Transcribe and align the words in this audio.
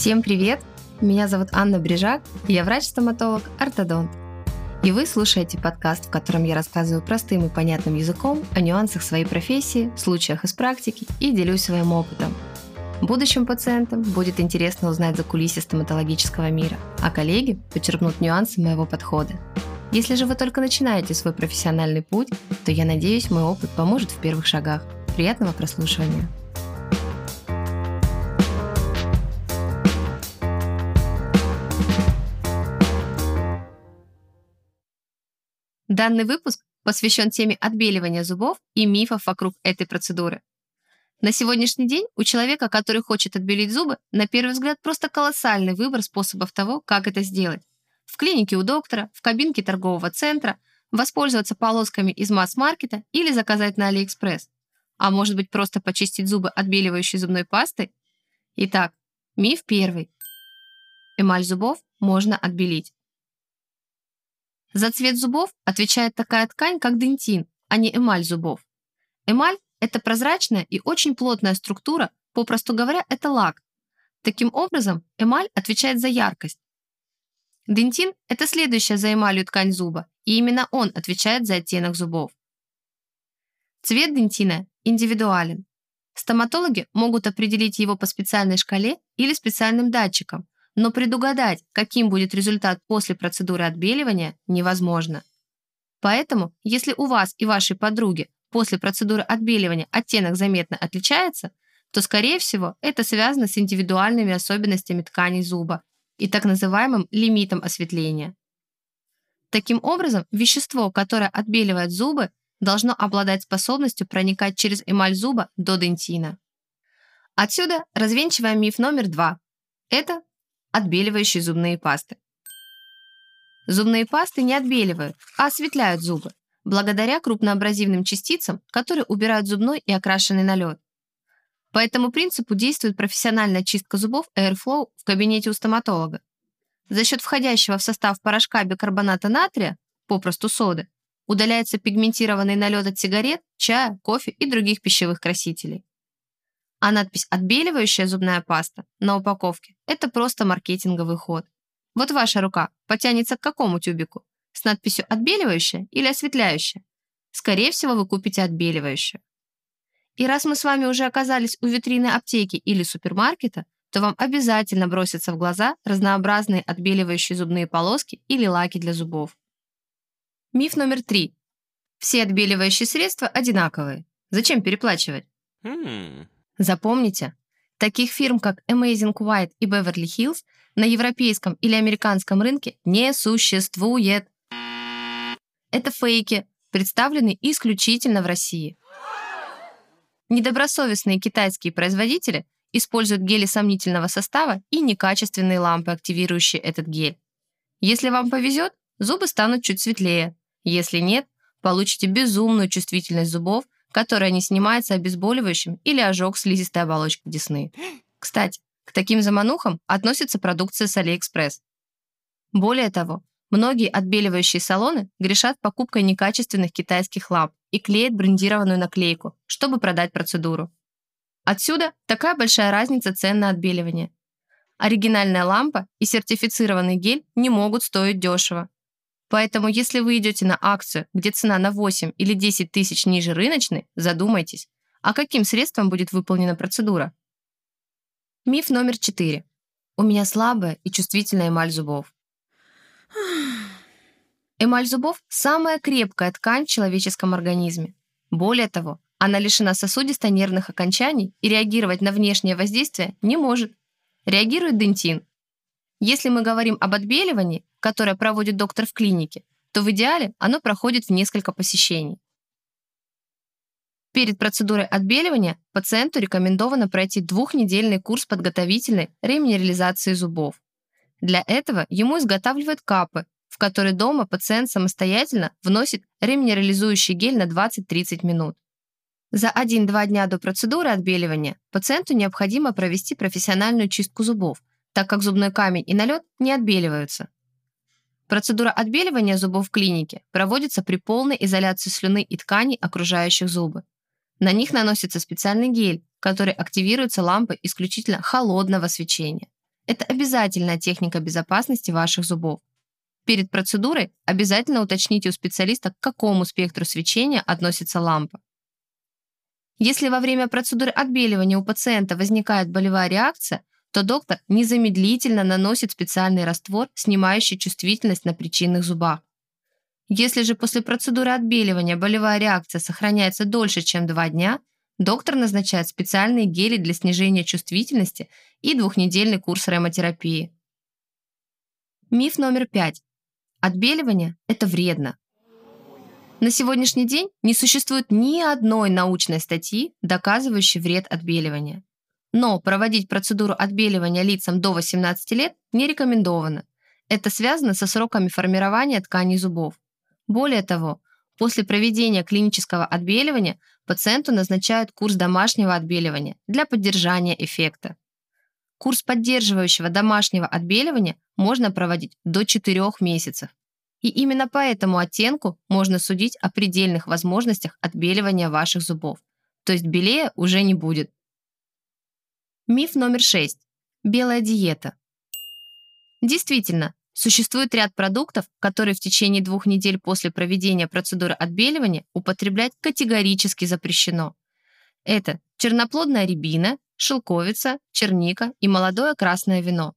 Всем 0.00 0.22
привет! 0.22 0.60
Меня 1.02 1.28
зовут 1.28 1.48
Анна 1.52 1.78
Брижак, 1.78 2.22
я 2.48 2.64
врач-стоматолог, 2.64 3.42
ортодонт. 3.58 4.10
И 4.82 4.92
вы 4.92 5.04
слушаете 5.04 5.58
подкаст, 5.58 6.06
в 6.06 6.10
котором 6.10 6.44
я 6.44 6.54
рассказываю 6.54 7.02
простым 7.02 7.44
и 7.44 7.50
понятным 7.50 7.96
языком 7.96 8.42
о 8.54 8.62
нюансах 8.62 9.02
своей 9.02 9.26
профессии, 9.26 9.92
случаях 9.98 10.44
из 10.44 10.54
практики 10.54 11.06
и 11.20 11.32
делюсь 11.32 11.64
своим 11.64 11.92
опытом. 11.92 12.32
Будущим 13.02 13.44
пациентам 13.44 14.00
будет 14.00 14.40
интересно 14.40 14.88
узнать 14.88 15.18
за 15.18 15.22
кулисы 15.22 15.60
стоматологического 15.60 16.50
мира, 16.50 16.78
а 17.02 17.10
коллеги 17.10 17.60
подчеркнут 17.70 18.22
нюансы 18.22 18.62
моего 18.62 18.86
подхода. 18.86 19.34
Если 19.92 20.14
же 20.14 20.24
вы 20.24 20.34
только 20.34 20.62
начинаете 20.62 21.12
свой 21.12 21.34
профессиональный 21.34 22.00
путь, 22.00 22.30
то 22.64 22.72
я 22.72 22.86
надеюсь, 22.86 23.30
мой 23.30 23.42
опыт 23.42 23.68
поможет 23.76 24.12
в 24.12 24.16
первых 24.16 24.46
шагах. 24.46 24.82
Приятного 25.14 25.52
прослушивания! 25.52 26.26
Данный 36.00 36.24
выпуск 36.24 36.64
посвящен 36.82 37.28
теме 37.28 37.58
отбеливания 37.60 38.24
зубов 38.24 38.56
и 38.72 38.86
мифов 38.86 39.26
вокруг 39.26 39.52
этой 39.62 39.86
процедуры. 39.86 40.40
На 41.20 41.30
сегодняшний 41.30 41.86
день 41.86 42.06
у 42.16 42.24
человека, 42.24 42.70
который 42.70 43.02
хочет 43.02 43.36
отбелить 43.36 43.70
зубы, 43.70 43.98
на 44.10 44.26
первый 44.26 44.52
взгляд 44.52 44.80
просто 44.80 45.10
колоссальный 45.10 45.74
выбор 45.74 46.00
способов 46.00 46.52
того, 46.52 46.80
как 46.80 47.06
это 47.06 47.20
сделать. 47.20 47.60
В 48.06 48.16
клинике 48.16 48.56
у 48.56 48.62
доктора, 48.62 49.10
в 49.12 49.20
кабинке 49.20 49.62
торгового 49.62 50.10
центра, 50.10 50.58
воспользоваться 50.90 51.54
полосками 51.54 52.12
из 52.12 52.30
масс-маркета 52.30 53.02
или 53.12 53.30
заказать 53.30 53.76
на 53.76 53.88
Алиэкспресс. 53.88 54.48
А 54.96 55.10
может 55.10 55.36
быть 55.36 55.50
просто 55.50 55.82
почистить 55.82 56.28
зубы 56.28 56.48
отбеливающей 56.48 57.18
зубной 57.18 57.44
пастой? 57.44 57.92
Итак, 58.56 58.94
миф 59.36 59.64
первый. 59.66 60.10
Эмаль 61.18 61.44
зубов 61.44 61.78
можно 61.98 62.38
отбелить. 62.38 62.94
За 64.72 64.92
цвет 64.92 65.18
зубов 65.18 65.52
отвечает 65.64 66.14
такая 66.14 66.46
ткань, 66.46 66.78
как 66.78 66.98
дентин, 66.98 67.46
а 67.68 67.76
не 67.76 67.94
эмаль 67.94 68.24
зубов. 68.24 68.64
Эмаль– 69.26 69.58
это 69.80 69.98
прозрачная 70.00 70.62
и 70.62 70.80
очень 70.84 71.16
плотная 71.16 71.54
структура, 71.54 72.10
попросту 72.32 72.74
говоря, 72.74 73.04
это 73.08 73.30
лак. 73.30 73.62
Таким 74.22 74.50
образом, 74.52 75.04
эмаль 75.18 75.48
отвечает 75.54 76.00
за 76.00 76.08
яркость. 76.08 76.58
Дентин– 77.66 78.12
это 78.28 78.46
следующая 78.46 78.96
за 78.96 79.12
эмалью 79.12 79.44
ткань 79.44 79.72
зуба, 79.72 80.08
и 80.24 80.36
именно 80.36 80.68
он 80.70 80.90
отвечает 80.94 81.46
за 81.46 81.56
оттенок 81.56 81.96
зубов. 81.96 82.30
Цвет 83.82 84.14
дентина 84.14 84.66
индивидуален. 84.84 85.64
Стоматологи 86.14 86.86
могут 86.92 87.26
определить 87.26 87.78
его 87.78 87.96
по 87.96 88.06
специальной 88.06 88.56
шкале 88.56 88.98
или 89.16 89.32
специальным 89.32 89.90
датчикам, 89.90 90.46
но 90.76 90.90
предугадать, 90.90 91.62
каким 91.72 92.08
будет 92.08 92.34
результат 92.34 92.78
после 92.86 93.14
процедуры 93.14 93.64
отбеливания, 93.64 94.36
невозможно. 94.46 95.22
Поэтому, 96.00 96.54
если 96.62 96.94
у 96.96 97.06
вас 97.06 97.34
и 97.38 97.46
вашей 97.46 97.76
подруги 97.76 98.30
после 98.50 98.78
процедуры 98.78 99.22
отбеливания 99.22 99.86
оттенок 99.90 100.36
заметно 100.36 100.76
отличается, 100.76 101.52
то, 101.90 102.00
скорее 102.02 102.38
всего, 102.38 102.76
это 102.80 103.04
связано 103.04 103.46
с 103.46 103.58
индивидуальными 103.58 104.32
особенностями 104.32 105.02
тканей 105.02 105.42
зуба 105.42 105.82
и 106.18 106.28
так 106.28 106.44
называемым 106.44 107.08
лимитом 107.10 107.62
осветления. 107.62 108.34
Таким 109.50 109.80
образом, 109.82 110.26
вещество, 110.30 110.92
которое 110.92 111.28
отбеливает 111.28 111.90
зубы, 111.90 112.30
должно 112.60 112.94
обладать 112.96 113.42
способностью 113.42 114.06
проникать 114.06 114.56
через 114.56 114.82
эмаль 114.86 115.14
зуба 115.14 115.48
до 115.56 115.76
дентина. 115.76 116.38
Отсюда 117.34 117.84
развенчиваем 117.94 118.60
миф 118.60 118.78
номер 118.78 119.08
два. 119.08 119.38
Это 119.88 120.22
отбеливающие 120.72 121.42
зубные 121.42 121.78
пасты. 121.78 122.16
Зубные 123.66 124.06
пасты 124.06 124.42
не 124.42 124.54
отбеливают, 124.54 125.16
а 125.36 125.46
осветляют 125.46 126.02
зубы, 126.02 126.32
благодаря 126.64 127.20
крупноабразивным 127.20 128.04
частицам, 128.04 128.60
которые 128.70 129.04
убирают 129.04 129.46
зубной 129.46 129.78
и 129.78 129.92
окрашенный 129.92 130.42
налет. 130.42 130.80
По 131.72 131.78
этому 131.78 132.10
принципу 132.10 132.54
действует 132.54 132.96
профессиональная 132.96 133.62
чистка 133.62 133.96
зубов 133.96 134.26
Airflow 134.36 134.88
в 134.96 135.04
кабинете 135.04 135.50
у 135.50 135.52
стоматолога. 135.52 136.20
За 136.88 137.04
счет 137.04 137.20
входящего 137.20 137.78
в 137.78 137.82
состав 137.82 138.20
порошка 138.20 138.64
бикарбоната 138.64 139.28
натрия, 139.28 139.76
попросту 140.08 140.48
соды, 140.48 140.88
удаляется 141.28 141.78
пигментированный 141.78 142.56
налет 142.56 142.88
от 142.88 142.98
сигарет, 142.98 143.40
чая, 143.56 144.00
кофе 144.02 144.32
и 144.32 144.50
других 144.50 144.80
пищевых 144.80 145.20
красителей. 145.20 145.84
А 146.80 146.92
надпись 146.92 147.26
«Отбеливающая 147.28 148.06
зубная 148.06 148.40
паста» 148.40 148.86
на 149.00 149.16
упаковке– 149.16 149.76
это 149.86 150.08
просто 150.08 150.46
маркетинговый 150.46 151.18
ход. 151.18 151.44
Вот 151.94 152.10
ваша 152.10 152.40
рука 152.40 152.70
потянется 152.86 153.36
к 153.36 153.40
какому 153.40 153.78
тюбику? 153.80 154.24
С 154.52 154.64
надписью 154.64 155.04
«Отбеливающая» 155.08 155.86
или 155.90 156.06
«Осветляющая»? 156.06 156.82
Скорее 157.32 157.70
всего, 157.70 157.94
вы 157.94 158.06
купите 158.06 158.42
отбеливающую. 158.42 159.20
И 160.16 160.26
раз 160.26 160.46
мы 160.46 160.56
с 160.56 160.64
вами 160.64 160.86
уже 160.86 161.04
оказались 161.04 161.58
у 161.60 161.66
витрины 161.66 162.06
аптеки 162.06 162.56
или 162.56 162.82
супермаркета, 162.82 163.66
то 163.90 164.00
вам 164.00 164.14
обязательно 164.16 164.88
бросятся 164.88 165.32
в 165.32 165.36
глаза 165.36 165.76
разнообразные 165.84 166.62
отбеливающие 166.62 167.36
зубные 167.36 167.66
полоски 167.66 168.22
или 168.26 168.46
лаки 168.46 168.78
для 168.78 168.94
зубов. 168.94 169.36
Миф 170.52 170.76
номер 170.76 171.02
три. 171.02 171.34
Все 171.98 172.22
отбеливающие 172.22 172.86
средства 172.86 173.28
одинаковые. 173.28 174.06
Зачем 174.30 174.62
переплачивать? 174.62 175.26
Запомните, 176.60 177.34
таких 177.78 178.12
фирм, 178.12 178.38
как 178.38 178.62
Amazing 178.70 179.14
White 179.14 179.52
и 179.60 179.64
Beverly 179.64 180.04
Hills 180.04 180.44
на 180.74 180.84
европейском 180.84 181.54
или 181.62 181.74
американском 181.74 182.42
рынке 182.42 182.76
не 182.84 183.14
существует. 183.14 184.28
Это 185.70 185.90
фейки, 185.90 186.46
представленные 186.70 187.38
исключительно 187.40 188.20
в 188.20 188.26
России. 188.26 188.76
Недобросовестные 190.28 191.18
китайские 191.18 191.72
производители 191.72 192.44
используют 192.72 193.22
гели 193.22 193.46
сомнительного 193.46 194.08
состава 194.08 194.62
и 194.68 194.82
некачественные 194.82 195.60
лампы, 195.60 195.92
активирующие 195.92 196.60
этот 196.60 196.86
гель. 196.88 197.18
Если 197.80 198.10
вам 198.10 198.28
повезет, 198.28 198.74
зубы 198.98 199.28
станут 199.28 199.62
чуть 199.62 199.80
светлее. 199.80 200.36
Если 200.64 200.98
нет, 200.98 201.26
получите 201.62 202.06
безумную 202.06 202.68
чувствительность 202.68 203.30
зубов– 203.30 203.64
которая 203.92 204.30
не 204.30 204.40
снимается 204.40 204.94
обезболивающим 204.94 205.80
или 205.84 206.00
ожог 206.00 206.36
слизистой 206.36 206.82
оболочки 206.82 207.22
десны. 207.24 207.72
Кстати, 208.18 208.60
к 208.84 208.92
таким 208.92 209.22
заманухам 209.22 209.80
относится 209.86 210.38
продукция 210.38 210.86
с 210.86 210.96
Алиэкспресс. 210.96 211.60
Более 212.52 212.90
того, 212.90 213.22
многие 213.50 213.88
отбеливающие 213.88 214.60
салоны 214.60 215.08
грешат 215.18 215.60
покупкой 215.60 216.02
некачественных 216.02 216.72
китайских 216.72 217.30
ламп 217.30 217.52
и 217.70 217.78
клеят 217.78 218.14
брендированную 218.14 218.78
наклейку, 218.78 219.36
чтобы 219.46 219.78
продать 219.78 220.12
процедуру. 220.12 220.70
Отсюда 221.44 221.92
такая 222.06 222.34
большая 222.34 222.70
разница 222.70 223.14
цен 223.14 223.38
на 223.38 223.50
отбеливание. 223.50 224.12
Оригинальная 224.78 225.44
лампа 225.44 225.86
и 225.98 226.04
сертифицированный 226.04 226.96
гель 226.96 227.24
не 227.34 227.50
могут 227.50 227.82
стоить 227.82 228.18
дешево, 228.18 228.68
Поэтому, 229.30 229.68
если 229.68 230.00
вы 230.00 230.18
идете 230.18 230.44
на 230.44 230.58
акцию, 230.60 231.06
где 231.14 231.30
цена 231.30 231.56
на 231.58 231.70
8 231.70 232.12
или 232.18 232.34
10 232.34 232.72
тысяч 232.72 233.06
ниже 233.06 233.32
рыночной, 233.32 233.86
задумайтесь, 233.94 234.68
а 235.02 235.14
каким 235.14 235.44
средством 235.44 235.88
будет 235.88 236.10
выполнена 236.10 236.56
процедура. 236.56 237.14
Миф 238.44 238.70
номер 238.70 238.98
4. 238.98 239.44
У 239.96 240.02
меня 240.02 240.24
слабая 240.24 240.78
и 240.82 240.90
чувствительная 240.90 241.48
эмаль 241.48 241.70
зубов. 241.70 242.12
Эмаль 244.58 244.86
зубов– 244.86 245.22
самая 245.28 245.78
крепкая 245.78 246.32
ткань 246.32 246.66
в 246.66 246.68
человеческом 246.68 247.32
организме. 247.32 247.94
Более 248.32 248.68
того, 248.68 249.00
она 249.18 249.38
лишена 249.38 249.74
сосудисто-нервных 249.74 250.70
окончаний 250.70 251.34
и 251.40 251.48
реагировать 251.48 252.00
на 252.00 252.10
внешнее 252.10 252.56
воздействие 252.56 253.16
не 253.22 253.36
может. 253.36 253.72
Реагирует 254.26 254.76
дентин. 254.76 255.24
Если 256.00 256.30
мы 256.30 256.42
говорим 256.42 256.76
об 256.80 256.94
отбеливании, 256.94 257.64
которое 257.80 258.14
проводит 258.14 258.56
доктор 258.56 258.86
в 258.86 258.92
клинике, 258.92 259.42
то 259.72 259.82
в 259.82 259.90
идеале 259.90 260.32
оно 260.38 260.60
проходит 260.60 261.06
в 261.06 261.10
несколько 261.10 261.52
посещений. 261.52 262.18
Перед 264.12 264.38
процедурой 264.38 264.86
отбеливания 264.86 265.56
пациенту 265.72 266.18
рекомендовано 266.18 266.88
пройти 266.88 267.20
двухнедельный 267.20 268.00
курс 268.00 268.26
подготовительной 268.26 269.10
реминерализации 269.22 270.14
зубов. 270.14 270.60
Для 271.20 271.44
этого 271.46 271.86
ему 271.90 272.18
изготавливают 272.18 272.80
капы, 272.80 273.26
в 273.48 273.58
которые 273.58 273.92
дома 273.92 274.26
пациент 274.26 274.68
самостоятельно 274.68 275.52
вносит 275.62 276.02
реминерализующий 276.20 277.14
гель 277.14 277.36
на 277.36 277.44
20-30 277.44 278.26
минут. 278.26 278.56
За 279.30 279.48
1-2 279.48 280.06
дня 280.08 280.26
до 280.26 280.40
процедуры 280.40 280.88
отбеливания 280.88 281.56
пациенту 281.70 282.14
необходимо 282.14 282.72
провести 282.72 283.14
профессиональную 283.14 283.88
чистку 283.88 284.24
зубов, 284.24 284.60
так 284.92 285.08
как 285.08 285.22
зубной 285.22 285.52
камень 285.52 285.84
и 285.86 285.94
налет 285.94 286.22
не 286.40 286.52
отбеливаются. 286.52 287.28
Процедура 288.30 288.70
отбеливания 288.70 289.36
зубов 289.36 289.66
в 289.66 289.70
клинике 289.70 290.22
проводится 290.30 290.84
при 290.84 290.98
полной 290.98 291.36
изоляции 291.40 291.90
слюны 291.90 292.22
и 292.22 292.36
тканей, 292.36 292.78
окружающих 292.80 293.48
зубы. 293.48 293.82
На 294.38 294.52
них 294.52 294.72
наносится 294.72 295.18
специальный 295.18 295.68
гель, 295.68 296.04
который 296.20 296.52
активируется 296.52 297.24
лампой 297.24 297.58
исключительно 297.64 298.22
холодного 298.22 298.86
свечения. 298.86 299.48
это 299.84 300.04
обязательная 300.04 300.78
техника 300.78 301.18
безопасности 301.18 301.90
ваших 301.90 302.24
зубов. 302.24 302.60
Перед 303.26 303.50
процедурой 303.50 304.12
обязательно 304.26 304.80
уточните 304.82 305.30
у 305.30 305.32
специалиста, 305.32 305.90
к 305.90 305.98
какому 305.98 306.44
спектру 306.44 306.84
свечения 306.84 307.42
относится 307.44 307.98
лампа. 307.98 308.38
Если 309.78 310.08
во 310.08 310.20
время 310.20 310.46
процедуры 310.46 310.92
отбеливания 310.92 311.58
у 311.58 311.64
пациента 311.64 312.16
возникает 312.16 312.70
болевая 312.70 313.08
реакция, 313.08 313.64
то 313.92 314.02
доктор 314.02 314.38
незамедлительно 314.48 315.44
наносит 315.44 315.90
специальный 315.92 316.44
раствор, 316.44 316.88
снимающий 316.94 317.58
чувствительность 317.58 318.24
на 318.24 318.34
причинных 318.34 318.84
зубах. 318.84 319.20
Если 320.08 320.42
же 320.42 320.54
после 320.54 320.82
процедуры 320.82 321.30
отбеливания 321.30 321.96
болевая 321.96 322.38
реакция 322.38 322.80
сохраняется 322.80 323.44
дольше, 323.44 323.82
чем 323.82 324.06
2 324.06 324.28
дня, 324.30 324.60
доктор 324.98 325.36
назначает 325.36 325.88
специальные 325.88 326.46
гели 326.46 326.76
для 326.76 326.94
снижения 326.94 327.44
чувствительности 327.44 328.28
и 328.60 328.74
двухнедельный 328.74 329.38
курс 329.38 329.68
ремотерапии. 329.68 330.52
Миф 332.10 332.38
номер 332.38 332.66
пять. 332.66 333.02
Отбеливание– 333.60 334.36
это 334.48 334.66
вредно. 334.66 335.16
На 336.40 336.50
сегодняшний 336.50 337.06
день 337.06 337.28
не 337.42 337.54
существует 337.54 338.10
ни 338.10 338.40
одной 338.40 338.90
научной 338.90 339.40
статьи, 339.40 339.94
доказывающей 340.00 340.80
вред 340.80 341.06
отбеливания. 341.08 341.84
Но 342.32 342.60
проводить 342.60 343.08
процедуру 343.08 343.54
отбеливания 343.58 344.22
лицам 344.22 344.60
до 344.60 344.72
18 344.72 345.30
лет 345.32 345.54
не 345.72 345.86
рекомендовано. 345.86 346.64
Это 347.08 347.28
связано 347.28 347.74
со 347.74 347.86
сроками 347.86 348.28
формирования 348.28 349.00
тканей 349.00 349.36
зубов. 349.36 349.74
Более 350.28 350.62
того, 350.62 351.00
после 351.36 351.64
проведения 351.64 352.22
клинического 352.22 352.86
отбеливания 352.86 353.58
пациенту 353.84 354.30
назначают 354.32 354.92
курс 354.92 355.16
домашнего 355.16 355.74
отбеливания 355.74 356.36
для 356.46 356.66
поддержания 356.66 357.34
эффекта. 357.42 357.96
Курс 358.78 359.02
поддерживающего 359.02 359.90
домашнего 359.90 360.46
отбеливания 360.46 361.16
можно 361.36 361.72
проводить 361.72 362.16
до 362.24 362.44
4 362.44 362.92
месяцев. 363.00 363.50
И 364.00 364.08
именно 364.08 364.48
по 364.48 364.58
этому 364.58 364.98
оттенку 364.98 365.58
можно 365.68 365.98
судить 365.98 366.36
о 366.40 366.50
предельных 366.50 367.06
возможностях 367.06 367.76
отбеливания 367.80 368.48
ваших 368.48 368.82
зубов. 368.82 369.18
То 369.64 369.72
есть 369.72 369.84
белее 369.84 370.32
уже 370.36 370.62
не 370.62 370.74
будет. 370.74 371.10
Миф 372.72 372.94
номер 372.94 373.20
6. 373.20 373.58
Белая 374.04 374.40
диета. 374.40 374.94
Действительно, 376.22 376.94
существует 377.12 377.74
ряд 377.74 377.92
продуктов, 377.96 378.44
которые 378.60 378.94
в 378.94 379.00
течение 379.00 379.42
двух 379.42 379.66
недель 379.66 379.98
после 379.98 380.30
проведения 380.30 380.86
процедуры 380.86 381.32
отбеливания 381.32 382.04
употреблять 382.12 382.70
категорически 382.80 383.64
запрещено. 383.64 384.36
Это 385.02 385.40
черноплодная 385.56 386.26
рябина, 386.26 386.78
шелковица, 386.94 387.80
черника 387.90 388.52
и 388.60 388.68
молодое 388.68 389.14
красное 389.14 389.62
вино. 389.62 389.94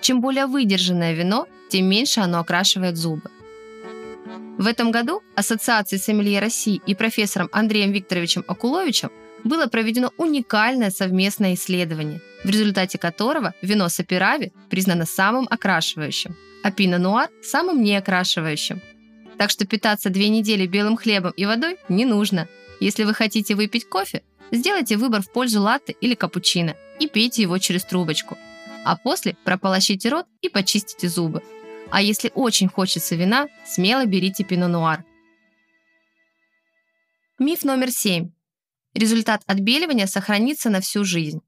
Чем 0.00 0.20
более 0.20 0.46
выдержанное 0.46 1.14
вино, 1.14 1.46
тем 1.70 1.88
меньше 1.88 2.18
оно 2.18 2.40
окрашивает 2.40 2.96
зубы. 2.96 3.30
В 4.58 4.66
этом 4.66 4.90
году 4.90 5.22
Ассоциацией 5.36 6.02
сомелье 6.02 6.40
России 6.40 6.82
и 6.84 6.96
профессором 6.96 7.48
Андреем 7.52 7.92
Викторовичем 7.92 8.44
Акуловичем 8.48 9.12
было 9.46 9.66
проведено 9.66 10.12
уникальное 10.16 10.90
совместное 10.90 11.54
исследование, 11.54 12.20
в 12.44 12.50
результате 12.50 12.98
которого 12.98 13.54
вино 13.62 13.88
Сапирави 13.88 14.52
признано 14.68 15.06
самым 15.06 15.46
окрашивающим, 15.50 16.36
а 16.62 16.70
пино 16.70 16.98
нуар– 16.98 17.28
самым 17.42 17.82
неокрашивающим. 17.82 18.80
Так 19.38 19.50
что 19.50 19.66
питаться 19.66 20.10
две 20.10 20.28
недели 20.28 20.66
белым 20.66 20.96
хлебом 20.96 21.32
и 21.36 21.44
водой 21.46 21.78
не 21.88 22.04
нужно. 22.04 22.48
Если 22.80 23.04
вы 23.04 23.14
хотите 23.14 23.54
выпить 23.54 23.88
кофе, 23.88 24.22
Сделайте 24.52 24.96
выбор 24.96 25.22
в 25.22 25.30
пользу 25.30 25.60
латте 25.60 25.94
или 26.00 26.14
капучино 26.14 26.76
и 27.00 27.08
пейте 27.08 27.42
его 27.42 27.58
через 27.58 27.84
трубочку. 27.84 28.38
А 28.84 28.96
после 28.96 29.36
прополощите 29.44 30.08
рот 30.08 30.26
и 30.40 30.48
почистите 30.48 31.08
зубы. 31.08 31.42
А 31.90 32.00
если 32.00 32.30
очень 32.34 32.68
хочется 32.68 33.16
вина, 33.16 33.48
смело 33.64 34.06
берите 34.06 34.44
пино-нуар. 34.44 35.04
Миф 37.38 37.64
номер 37.64 37.90
7. 37.90 38.30
Результат 38.96 39.42
отбеливания 39.46 40.06
сохранится 40.06 40.70
на 40.70 40.80
всю 40.80 41.04
жизнь. 41.04 41.40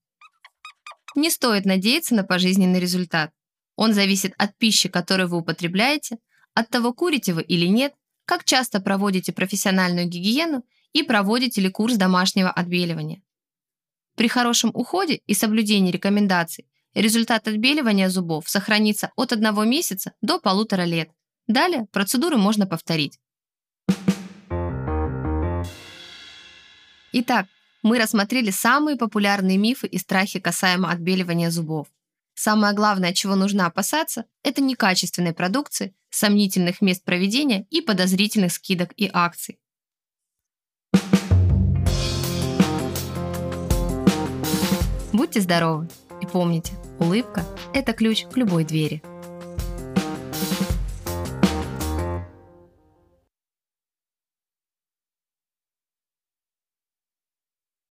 Не 1.15 1.31
стоит 1.31 1.65
надеяться 1.65 2.15
на 2.15 2.23
пожизненный 2.23 2.79
результат. 2.79 3.31
Он 3.75 3.95
зависит 3.95 4.35
от 4.37 4.55
пищи, 4.59 4.91
которую 4.91 5.31
вы 5.31 5.39
употребляете, 5.39 6.19
от 6.53 6.69
того, 6.69 6.93
курите 6.93 7.33
вы 7.33 7.41
или 7.41 7.65
нет, 7.65 7.95
как 8.27 8.45
часто 8.45 8.81
проводите 8.81 9.33
профессиональную 9.33 10.07
гигиену 10.07 10.63
и 10.93 11.03
проводите 11.03 11.63
ли 11.63 11.71
курс 11.71 11.95
домашнего 11.95 12.51
отбеливания. 12.51 13.23
При 14.15 14.29
хорошем 14.29 14.71
уходе 14.75 15.23
и 15.27 15.33
соблюдении 15.33 15.91
рекомендаций 15.91 16.67
результат 16.93 17.49
отбеливания 17.49 18.11
зубов 18.11 18.47
сохранится 18.47 19.11
от 19.17 19.33
1 19.33 19.71
месяца 19.71 20.13
до 20.21 20.39
полутора 20.39 20.83
лет. 20.83 21.09
Далее 21.47 21.87
процедуру 21.93 22.37
можно 22.37 22.67
повторить. 22.67 23.19
Итак, 27.13 27.47
мы 27.83 27.99
рассмотрели 27.99 28.51
самые 28.51 28.97
популярные 28.97 29.57
мифы 29.57 29.87
и 29.87 29.99
страхи 29.99 30.41
касаемо 30.41 30.91
отбеливания 30.91 31.51
зубов. 31.51 31.87
Самое 32.35 32.75
главное, 32.75 33.13
чего 33.15 33.35
нужно 33.35 33.67
опасаться, 33.67 34.27
это 34.43 34.61
некачественной 34.61 35.33
продукции, 35.33 35.95
сомнительных 36.11 36.81
мест 36.81 37.05
проведения 37.05 37.67
и 37.71 37.81
подозрительных 37.81 38.53
скидок 38.53 38.93
и 38.97 39.11
акций. 39.13 39.59
Будьте 45.13 45.41
здоровы 45.41 45.89
и 46.23 46.27
помните, 46.27 46.75
улыбка– 47.01 47.45
это 47.75 47.93
ключ 47.93 48.27
к 48.27 48.37
любой 48.37 48.65
двери. 48.65 49.03